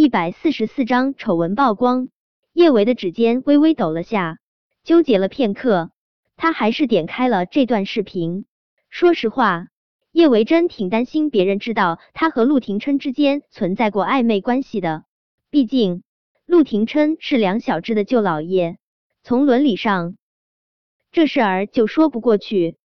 [0.00, 2.08] 一百四十四章丑闻曝光，
[2.54, 4.38] 叶维的指尖微微抖了下，
[4.82, 5.90] 纠结了片刻，
[6.38, 8.46] 他还是点开了这段视频。
[8.88, 9.66] 说实话，
[10.10, 15.04] 叶维真挺担心别人知道他和陆廷琛之间存在过暧昧关系的。
[15.50, 16.02] 毕竟，
[16.46, 18.78] 陆廷琛是梁小芝的舅老爷，
[19.22, 20.16] 从伦理上，
[21.12, 22.78] 这事儿就说不过去。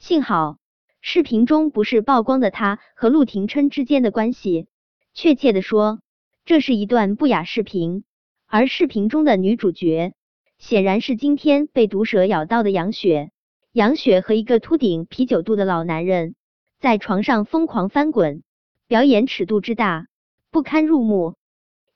[0.00, 0.58] 幸好，
[1.00, 4.66] 视频中不是曝光的他和陆廷琛之间的关系。
[5.14, 6.00] 确切的说，
[6.48, 8.04] 这是一段不雅视频，
[8.46, 10.14] 而视频中的女主角
[10.56, 13.30] 显然是今天被毒蛇咬到的杨雪。
[13.70, 16.36] 杨雪和一个秃顶啤酒肚的老男人
[16.80, 18.42] 在床上疯狂翻滚，
[18.86, 20.06] 表演尺度之大，
[20.50, 21.34] 不堪入目。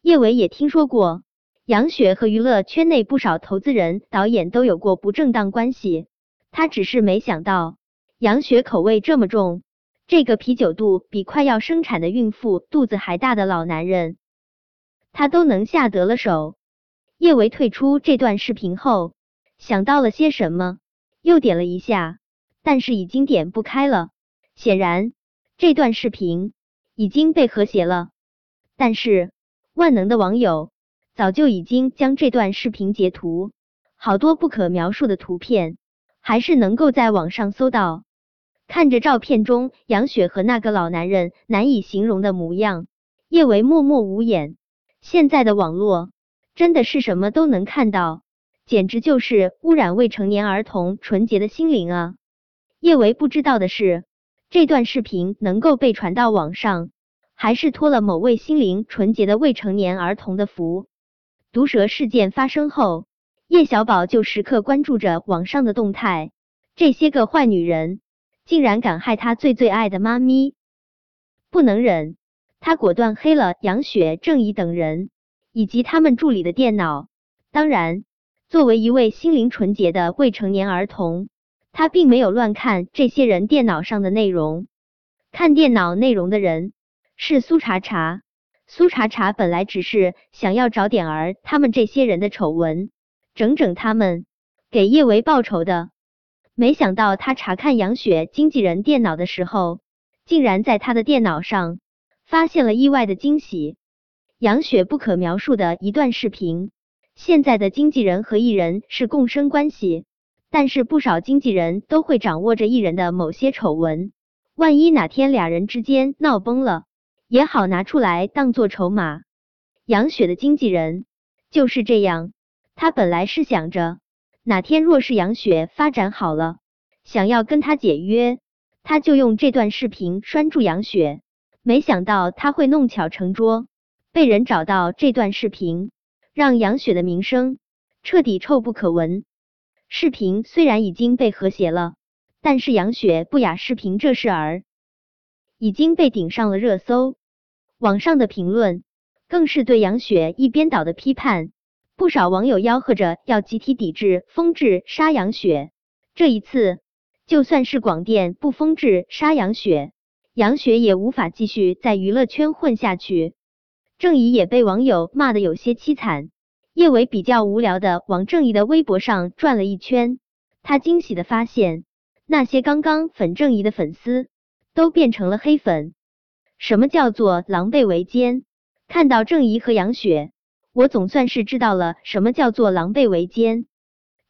[0.03, 1.23] 叶伟也听说过，
[1.65, 6.09] 杨雪和娱乐圈内不少投资人、导演都有过不正当关系，
[6.51, 7.79] 他只是没想到
[8.19, 9.63] 杨雪口味这么重。
[10.07, 14.19] 这个啤酒肚比快要生产的孕妇肚子还大的老男人，
[15.13, 16.57] 他都能下得了手。
[17.19, 19.15] 叶维退出这段视频后，
[19.59, 20.79] 想到了些什么，
[21.21, 22.19] 又点了一下，
[22.63, 24.09] 但是已经点不开了。
[24.57, 25.13] 显然，
[25.57, 26.53] 这段视频
[26.97, 28.09] 已经被和谐了。
[28.77, 29.31] 但是，
[29.75, 30.73] 万能的网友
[31.15, 33.53] 早就已经将这段视频截图，
[33.97, 35.77] 好多不可描述的图片，
[36.21, 38.03] 还是能够在网上搜到。
[38.67, 42.87] 看着照片中杨雪和那个老男人难以形容的模样，
[43.29, 44.57] 叶维默默无言。
[45.03, 46.11] 现在的网络
[46.55, 48.23] 真的是什么都能看到，
[48.65, 52.15] 简直就是污染未成年儿童纯洁的心灵啊！
[52.79, 54.05] 叶维不知道的是，
[54.49, 56.91] 这段视频能够被传到网上，
[57.35, 60.87] 还是托了某位心灵纯洁的未成年儿童的福。
[61.51, 63.07] 毒蛇事件发生后，
[63.49, 66.31] 叶小宝就时刻关注着网上的动态，
[66.77, 68.01] 这些个坏女人。
[68.45, 70.55] 竟然敢害他最最爱的妈咪，
[71.49, 72.17] 不能忍！
[72.65, 75.11] 他果断黑了杨雪、郑怡等人
[75.53, 77.09] 以及他们助理的电脑。
[77.51, 78.05] 当然，
[78.49, 81.29] 作为一位心灵纯洁的未成年儿童，
[81.73, 84.69] 他并没有乱看这些人电脑上的内容。
[85.33, 86.73] 看电脑内容的人
[87.17, 88.23] 是苏茶茶。
[88.69, 92.91] 苏茶茶本来只是想要找点儿他们这些人的丑闻，
[93.35, 94.25] 整整他们，
[94.71, 95.91] 给叶维报仇的。
[96.55, 99.81] 没想到他查看杨雪经纪人电脑的时候，
[100.25, 101.81] 竟然在他的电脑上
[102.33, 103.77] 发现了意外的惊喜。
[104.39, 106.71] 杨雪不可描述的一段视频。
[107.15, 110.07] 现在的经纪人和艺人是共生关系，
[110.49, 114.13] 但是不少经纪人都会掌握着艺人的某些丑闻，
[114.55, 116.85] 万一哪天俩人之间闹崩了，
[117.29, 119.21] 也好拿出来当做筹码。
[119.85, 121.05] 杨雪的经纪人
[121.51, 122.33] 就是这样，
[122.75, 123.99] 他本来是想着。
[124.43, 126.57] 哪天若是杨雪发展好了，
[127.05, 128.39] 想要跟他解约，
[128.83, 131.21] 他就用这段视频拴住杨雪。
[131.65, 133.69] 没想到他会弄巧成拙，
[134.13, 135.93] 被人找到这段视频，
[136.35, 137.59] 让杨雪的名声
[138.03, 139.25] 彻底臭不可闻。
[139.89, 141.95] 视频虽然已经被和谐了，
[142.41, 144.65] 但是杨雪不雅视频这事儿
[145.57, 147.15] 已经被顶上了热搜，
[147.79, 148.83] 网上的评论
[149.29, 151.53] 更是对杨雪一边倒的批判。
[151.95, 155.71] 不少网友吆喝着要集体抵制、封制杀杨雪。
[156.17, 156.81] 这一次，
[157.27, 159.93] 就算是广电不封制杀杨雪，
[160.35, 163.35] 杨雪也无法继续在娱乐圈混下去。
[163.99, 166.31] 郑怡也被网友骂得有些凄惨。
[166.73, 170.19] 叶伟比较无聊的往郑怡的微博上转了一圈，
[170.63, 171.85] 他惊喜的发现，
[172.27, 174.29] 那些刚刚粉郑怡的粉丝
[174.73, 175.93] 都变成了黑粉。
[176.57, 178.45] 什么叫做狼狈为奸？
[178.89, 180.33] 看到郑怡和杨雪。
[180.73, 183.67] 我总算是知道了什么叫做狼狈为奸，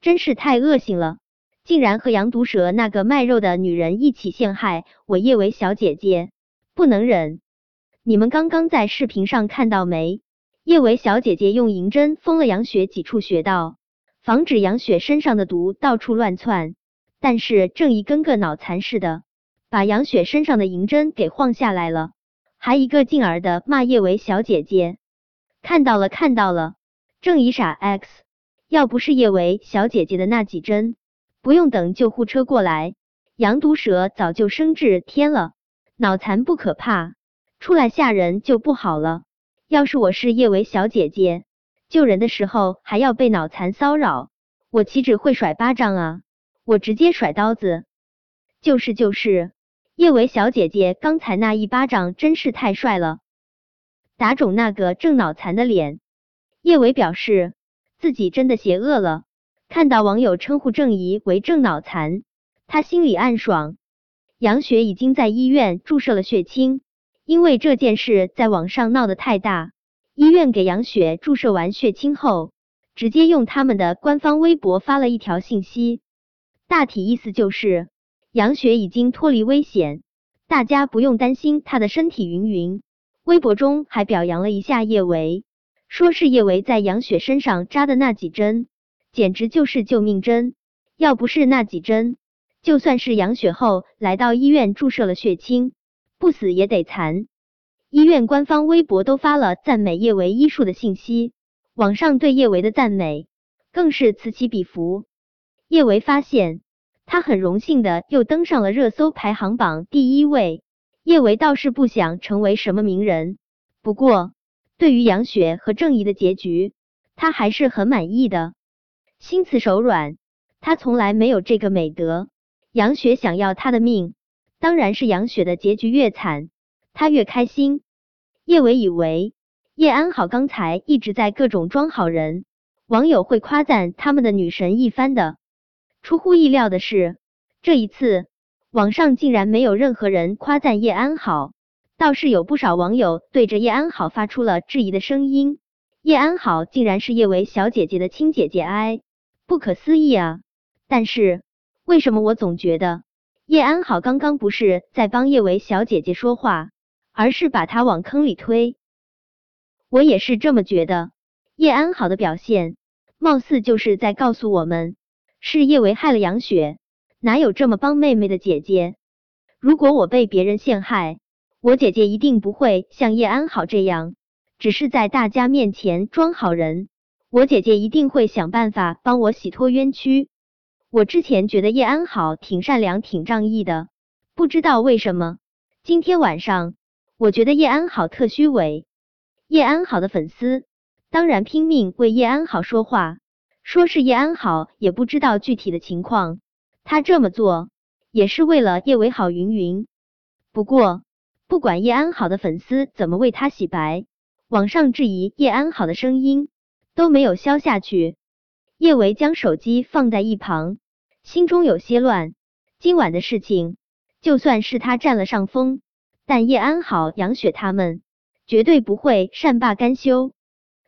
[0.00, 1.18] 真是太恶心了！
[1.64, 6.30] 竟然和杨毒蛇那个卖肉的女人一起陷害我叶维小姐姐，
[6.74, 7.40] 不能忍！
[8.02, 10.20] 你们刚刚在视频上看到没？
[10.64, 13.76] 叶维小姐姐用银针封了杨雪几处穴道，
[14.22, 16.74] 防止杨雪身上的毒到处乱窜。
[17.20, 19.22] 但是郑怡跟个脑残似的，
[19.70, 22.10] 把杨雪身上的银针给晃下来了，
[22.58, 24.98] 还一个劲儿的骂叶维小姐姐。
[25.62, 26.74] 看到了，看到了，
[27.20, 28.08] 郑怡傻 X，
[28.68, 30.96] 要不是叶维小姐姐的那几针，
[31.42, 32.94] 不用等救护车过来，
[33.34, 35.54] 羊毒蛇早就升至天了。
[35.96, 37.14] 脑残不可怕，
[37.58, 39.22] 出来吓人就不好了。
[39.66, 41.44] 要是我是叶维小姐姐，
[41.88, 44.30] 救人的时候还要被脑残骚扰，
[44.70, 46.20] 我岂止会甩巴掌啊，
[46.64, 47.86] 我直接甩刀子。
[48.60, 49.50] 就是就是，
[49.96, 53.18] 叶维小姐姐刚才那一巴掌真是太帅了。
[54.16, 55.98] 打肿那个正脑残的脸，
[56.60, 57.54] 叶伟表示
[57.98, 59.24] 自己真的邪恶了。
[59.72, 62.24] 看到网友称呼郑怡为郑脑残，
[62.66, 63.78] 他心里暗爽。
[64.38, 66.82] 杨雪已经在医院注射了血清，
[67.24, 69.70] 因为这件事在网上闹得太大，
[70.14, 72.52] 医院给杨雪注射完血清后，
[72.94, 76.02] 直接用他们的官方微博发了一条信息，
[76.68, 77.88] 大体意思就是
[78.30, 80.02] 杨雪已经脱离危险，
[80.48, 82.82] 大家不用担心她的身体云云。
[83.24, 85.44] 微博中还表扬了一下叶维，
[85.88, 88.66] 说是叶维在杨雪身上扎的那几针，
[89.12, 90.54] 简直就是救命针，
[90.96, 92.16] 要不是那几针，
[92.62, 95.72] 就算是杨雪后来到医院注射了血清，
[96.18, 97.26] 不死也得残。
[97.90, 101.34] 医院官方微博都发了赞美叶维医术的信息，
[101.74, 103.26] 网上对叶维的赞美
[103.70, 105.04] 更是此起彼伏。
[105.68, 106.62] 叶维发现，
[107.04, 110.62] 他很荣幸的又登上了热搜排行榜第一位。
[111.04, 113.36] 叶维倒是不想成为什么名人，
[113.82, 114.32] 不过
[114.78, 116.72] 对于杨雪和郑怡的结局，
[117.14, 118.54] 他还是很满意的。
[119.22, 120.16] 心慈手软，
[120.60, 122.28] 他从来没有这个美德。
[122.72, 124.14] 杨雪想要他的命，
[124.58, 126.50] 当然是杨雪的结局越惨。
[126.92, 127.82] 他越开心。
[128.44, 129.32] 叶伟以为
[129.76, 132.44] 叶安好刚才一直在各种装好人，
[132.88, 135.36] 网友会夸赞他们的女神一番的。
[136.02, 137.16] 出乎意料的是，
[137.62, 138.26] 这一次
[138.72, 141.52] 网上竟然没有任何人夸赞叶安好，
[141.96, 145.60] 倒是有不少网友对着叶安好发出了质疑的声音。
[146.02, 149.00] 叶安好竟然是叶维小姐姐的亲姐姐，哎，
[149.52, 150.40] 不可思议啊！
[150.88, 151.42] 但是
[151.84, 153.02] 为什么我总觉得
[153.44, 156.70] 叶安好刚刚不是在帮叶维小姐姐说话？
[157.12, 158.76] 而是把她往坑里推，
[159.90, 161.10] 我也是这么觉得。
[161.54, 162.76] 叶安好的表现，
[163.18, 164.96] 貌似就是在告诉我们，
[165.38, 166.78] 是叶维害了杨雪，
[167.20, 168.94] 哪有这么帮妹妹的姐姐？
[169.60, 171.18] 如果我被别人陷害，
[171.60, 174.14] 我姐姐一定不会像叶安好这样，
[174.58, 176.88] 只是在大家面前装好人。
[177.34, 180.28] 我姐姐一定会想办法帮我洗脱冤屈。
[180.90, 183.88] 我之前觉得叶安好挺善良、挺仗义的，
[184.34, 185.38] 不知道为什么
[185.82, 186.74] 今天晚上。
[187.16, 188.84] 我觉得叶安好特虚伪，
[189.48, 190.66] 叶安好的粉丝
[191.08, 193.16] 当然拼命为叶安好说话，
[193.62, 196.38] 说是叶安好也不知道具体的情况，
[196.84, 197.70] 他这么做
[198.10, 199.86] 也是为了叶伟好云云。
[200.52, 201.02] 不过
[201.48, 204.04] 不管叶安好的粉丝怎么为他洗白，
[204.48, 206.50] 网上质疑叶安好的声音
[206.94, 208.16] 都没有消下去。
[208.78, 210.78] 叶维将手机放在一旁，
[211.22, 212.34] 心中有些乱。
[212.78, 213.76] 今晚的事情，
[214.20, 215.80] 就算是他占了上风。
[216.26, 218.02] 但叶安好、杨雪他们
[218.46, 220.32] 绝对不会善罢甘休。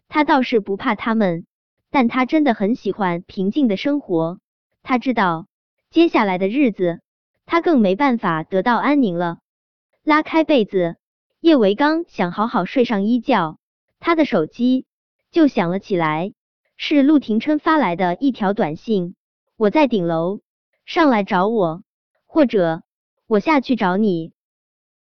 [0.09, 1.47] 他倒是不怕他们，
[1.91, 4.39] 但他真的很喜欢平静的生活。
[4.83, 5.47] 他知道
[5.91, 7.01] 接下来的日子，
[7.47, 9.39] 他更没办法得到安宁了。
[10.03, 10.97] 拉开被子，
[11.41, 13.59] 叶维刚想好好睡上一觉，
[14.01, 14.87] 他的手机
[15.35, 16.33] 就响了起来，
[16.77, 19.17] 是陆廷琛发来的一条短信
[19.59, 20.43] ：“我在顶楼，
[20.87, 21.83] 上来找我，
[22.25, 22.85] 或者
[23.27, 24.33] 我下去找你。”